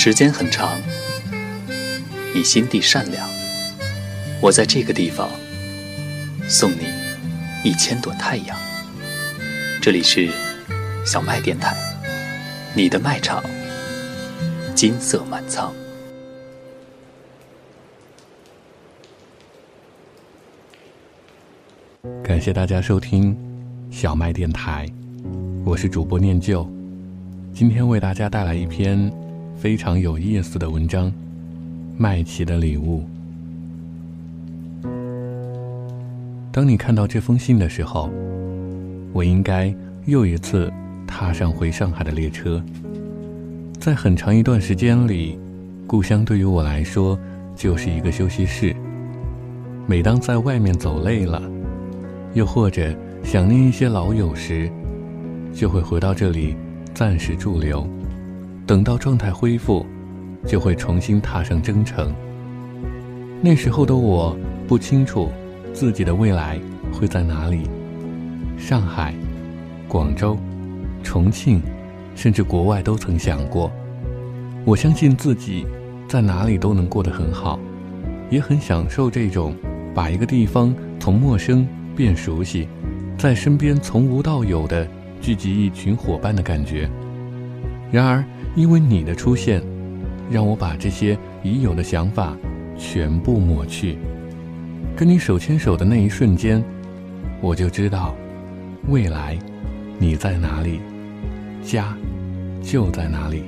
[0.00, 0.80] 时间很长，
[2.32, 3.28] 你心地善良，
[4.40, 5.28] 我在这个地方
[6.48, 6.86] 送你
[7.64, 8.56] 一千朵太阳。
[9.82, 10.30] 这里是
[11.04, 11.76] 小麦电台，
[12.76, 13.42] 你的卖场，
[14.72, 15.74] 金色满仓。
[22.22, 23.36] 感谢大家收听
[23.90, 24.88] 小麦电台，
[25.64, 26.64] 我是主播念旧，
[27.52, 29.12] 今天为大家带来一篇
[29.58, 31.08] 非常有意思的文章
[31.96, 33.02] 《麦琪的礼物》。
[36.52, 38.08] 当你看到这封信的时候，
[39.12, 39.74] 我应该
[40.06, 40.72] 又一次
[41.08, 42.62] 踏上回上海的列车。
[43.80, 45.36] 在很长一段时间里，
[45.88, 47.18] 故乡对于我来说
[47.56, 48.72] 就是一个休息室。
[49.88, 51.42] 每当在外面走累了，
[52.32, 54.70] 又或者想念一些老友时，
[55.52, 56.54] 就会回到这里
[56.94, 57.84] 暂时驻留。
[58.68, 59.86] 等到状态恢复，
[60.46, 62.14] 就会重新踏上征程。
[63.40, 65.30] 那时候的我不清楚
[65.72, 66.60] 自己的未来
[66.92, 67.62] 会在哪里，
[68.58, 69.14] 上海、
[69.88, 70.36] 广州、
[71.02, 71.62] 重庆，
[72.14, 73.72] 甚至国外都曾想过。
[74.66, 75.66] 我相信自己
[76.06, 77.58] 在哪里都能过得很好，
[78.28, 79.54] 也很享受这种
[79.94, 81.66] 把一个地方从陌生。
[81.96, 82.68] 变熟悉，
[83.16, 84.86] 在身边从无到有的
[85.20, 86.88] 聚集一群伙伴的感觉。
[87.90, 89.62] 然而，因为你的出现，
[90.30, 92.36] 让我把这些已有的想法
[92.76, 93.98] 全部抹去。
[94.96, 96.62] 跟你手牵手的那一瞬间，
[97.40, 98.14] 我就知道，
[98.88, 99.38] 未来
[99.98, 100.80] 你在哪里，
[101.62, 101.96] 家
[102.62, 103.42] 就在哪里。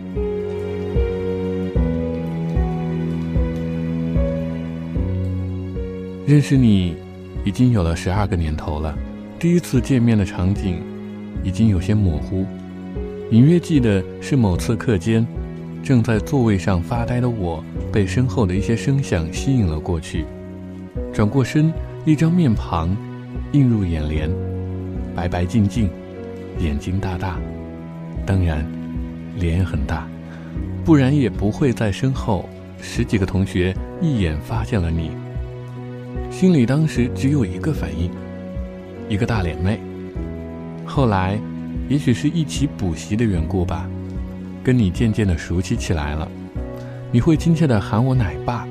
[6.27, 6.97] 认识你。
[7.43, 8.95] 已经有了十二个年头了，
[9.39, 10.83] 第一次见面的场景
[11.43, 12.45] 已经有些模糊，
[13.31, 15.25] 隐约记得是某次课间，
[15.85, 20.25] 正在座位上发呆的我，被身后的一些声响吸引了过去。
[21.13, 21.73] 转过身，
[22.05, 22.97] 一张面庞
[23.53, 24.29] 映入眼帘，
[25.15, 25.89] 白白净净，
[26.59, 27.39] 眼睛大大，
[28.27, 28.67] 当然，
[29.39, 30.09] 脸很大，
[30.85, 32.49] 不然也不会在身后
[32.83, 35.13] 十几个同学一眼发现了你。
[36.33, 38.11] 心里当时只有一个反应，
[39.09, 39.79] 一个大脸妹。
[40.85, 41.39] 后来，
[41.91, 43.85] 也许是一起补习的缘故吧，
[44.63, 46.31] 跟你渐渐的熟悉起来了。
[47.11, 48.65] 你会亲切的喊我奶爸，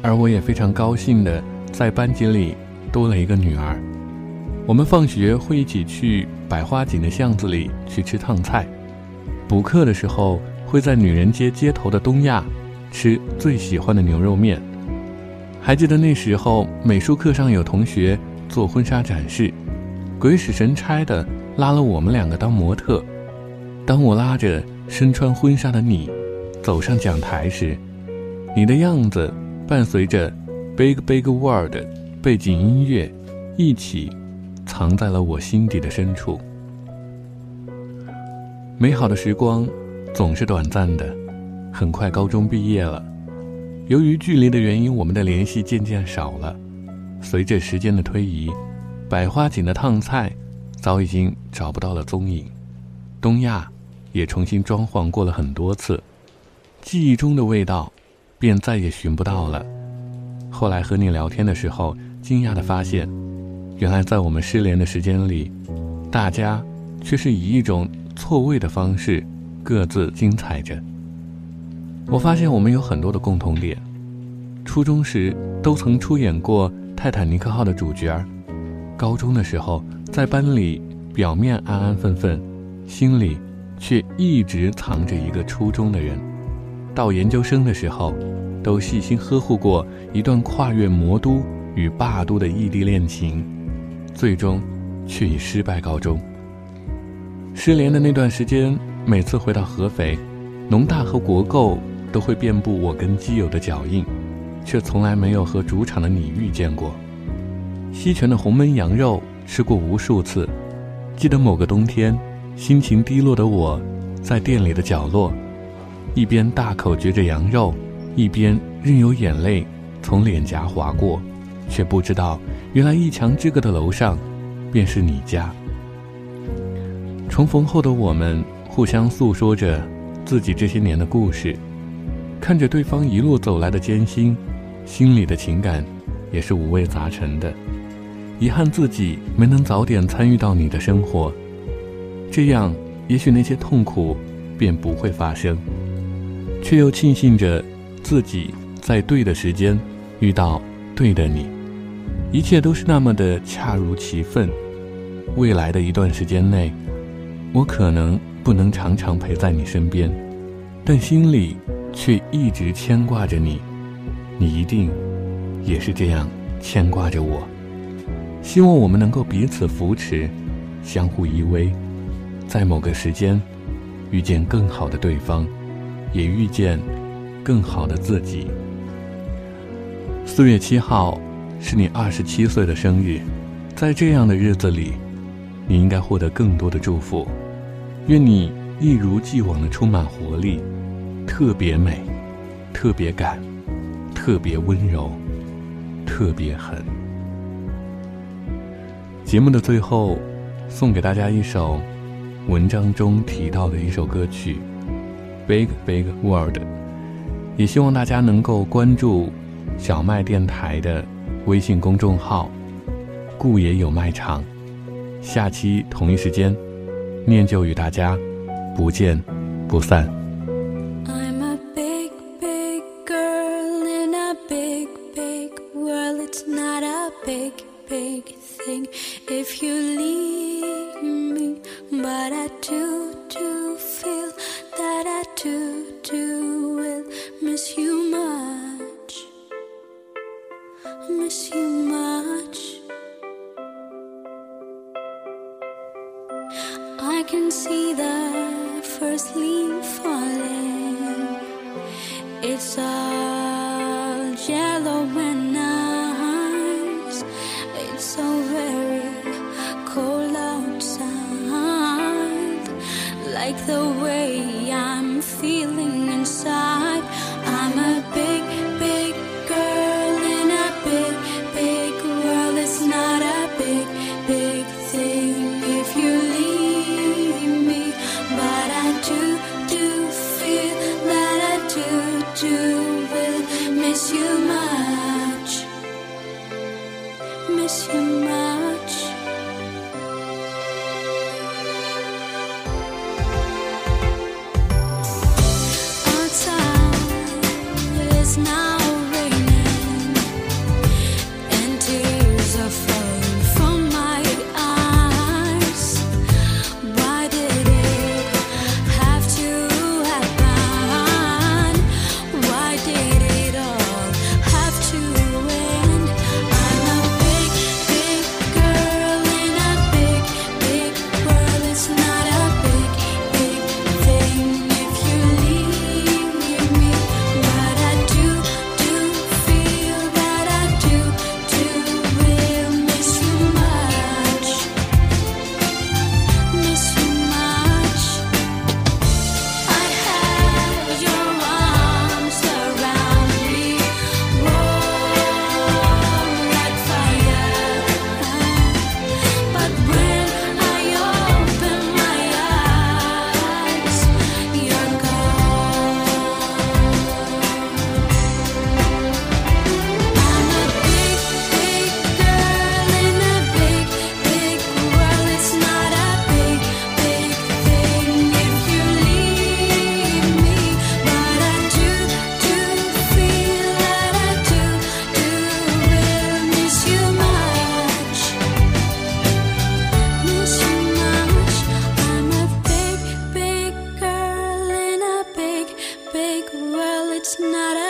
[0.00, 2.54] 而我也非常高兴的在班级里
[2.92, 3.76] 多了一个女儿。
[4.64, 8.64] 我们放学会一起去百花井的巷子里去吃烫菜，
[9.48, 12.44] 补课的时候会在女人街街头的东亚
[12.92, 14.62] 吃最喜欢的牛肉面。
[15.60, 18.16] 还记得那时候，美术课上有同学
[18.48, 19.52] 做婚纱展示，
[20.16, 21.26] 鬼使神差的
[21.56, 23.02] 拉了我们两个当模特。
[23.84, 26.08] 当我拉着身穿婚纱的你
[26.62, 27.76] 走上讲台时，
[28.54, 29.32] 你的样子
[29.66, 30.30] 伴随着
[30.76, 31.74] 《Big Big World》
[32.22, 33.12] 背景音乐
[33.56, 34.10] 一起
[34.64, 36.40] 藏在了我心底的深处。
[38.78, 39.68] 美好的时光
[40.14, 41.14] 总是短暂的，
[41.72, 43.04] 很快高中毕业了。
[43.88, 46.56] 由于距离的原因，我们的联系渐渐少了。
[47.20, 48.50] 随着时间的推移，
[49.08, 50.32] 百花井的烫菜
[50.82, 52.44] 早已经找不到了踪影，
[53.20, 53.70] 东亚
[54.10, 56.02] 也重新装潢过了很多次，
[56.80, 57.92] 记忆中的味道
[58.36, 59.64] 便再也寻不到了。
[60.50, 63.08] 后来和你聊天的时候，惊讶地发现，
[63.76, 65.52] 原来在我们失联的时间里，
[66.10, 66.60] 大家
[67.00, 69.24] 却是以一种错位的方式
[69.62, 70.76] 各自精彩着。
[72.08, 73.80] 我发现我们有很多的共同点，
[74.64, 75.32] 初中时
[75.62, 78.20] 都曾出演过《泰坦尼克号》的主角，
[78.96, 79.80] 高中的时候
[80.12, 80.78] 在班里
[81.14, 82.38] 表面安安分分，
[82.86, 83.38] 心里
[83.78, 86.20] 却一直藏着一个初中的人，
[86.94, 88.12] 到研究生的时候，
[88.62, 91.40] 都细心呵护过一段跨越魔都
[91.74, 93.42] 与霸都的异地恋情，
[94.12, 94.60] 最终
[95.06, 96.20] 却以失败告终。
[97.54, 100.18] 失联的那段时间，每次回到合肥，
[100.68, 101.78] 农大和国购。
[102.12, 104.04] 都会遍布我跟基友的脚印，
[104.66, 106.94] 却从来没有和主场的你遇见过。
[107.90, 110.48] 西泉的红焖羊肉吃过无数次，
[111.16, 112.18] 记得某个冬天，
[112.56, 113.80] 心情低落的我，
[114.22, 115.32] 在店里的角落，
[116.14, 117.74] 一边大口嚼着羊肉，
[118.16, 119.66] 一边任由眼泪
[120.02, 121.20] 从脸颊划过，
[121.68, 122.38] 却不知道
[122.72, 124.18] 原来一墙之隔的楼上，
[124.70, 125.52] 便是你家。
[127.28, 129.82] 重逢后的我们，互相诉说着
[130.24, 131.56] 自己这些年的故事。
[132.40, 134.36] 看着对方一路走来的艰辛，
[134.84, 135.84] 心里的情感
[136.32, 137.52] 也是五味杂陈的。
[138.42, 141.32] 遗憾自己没能早点参与到你的生活，
[142.28, 142.74] 这样
[143.06, 144.16] 也许那些痛苦
[144.58, 145.56] 便不会发生。
[146.60, 147.64] 却又庆幸着
[148.02, 149.78] 自己在对的时间
[150.18, 150.60] 遇到
[150.96, 151.46] 对的你，
[152.32, 154.50] 一切都是那么的恰如其分。
[155.36, 156.72] 未来的一段时间内，
[157.52, 160.12] 我可能不能常常陪在你身边，
[160.84, 161.56] 但心里
[161.92, 163.60] 却一直牵挂着你。
[164.36, 164.90] 你一定
[165.62, 166.28] 也是这样
[166.60, 167.46] 牵挂着我。
[168.42, 170.28] 希望我们能够彼此扶持，
[170.82, 171.72] 相互依偎，
[172.46, 173.40] 在某个时间
[174.10, 175.46] 遇见更好的对方，
[176.12, 176.78] 也遇见
[177.44, 178.48] 更好的自己。
[180.26, 181.20] 四月七号
[181.60, 183.20] 是你二十七岁的生日，
[183.76, 184.92] 在这样的日子里，
[185.66, 187.26] 你应该获得更多的祝福。
[188.08, 190.60] 愿你一如既往的充满活力，
[191.26, 192.00] 特别美，
[192.72, 193.40] 特别感，
[194.14, 195.12] 特别温柔，
[196.04, 196.84] 特别狠。
[199.32, 200.18] 节目的最后，
[200.68, 201.80] 送给大家一首
[202.48, 204.58] 文章中提到的一首歌曲
[205.46, 206.58] 《Big Big World》，
[207.56, 209.32] 也希望大家能够关注
[209.78, 211.02] 小麦电台的
[211.46, 212.50] 微信公众号
[213.38, 214.44] “顾爷有卖场”。
[215.22, 216.54] 下期同一时间，
[217.24, 218.18] 念旧与大家
[218.76, 219.18] 不见
[219.66, 220.21] 不散。
[241.00, 242.58] Miss you much.
[247.00, 251.38] I can see the first leaf falling.
[252.42, 257.24] It's all yellow and nice.
[257.84, 259.02] It's so very
[259.86, 261.08] cold outside,
[263.38, 264.21] like the way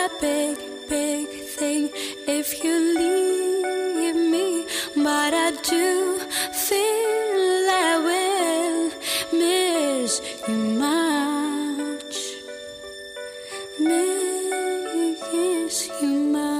[0.05, 0.57] a big,
[0.89, 1.89] big thing
[2.27, 4.65] if you leave me,
[4.97, 6.19] but I do
[6.65, 8.91] feel I will
[9.39, 12.15] miss you much.
[13.79, 16.52] Miss you much.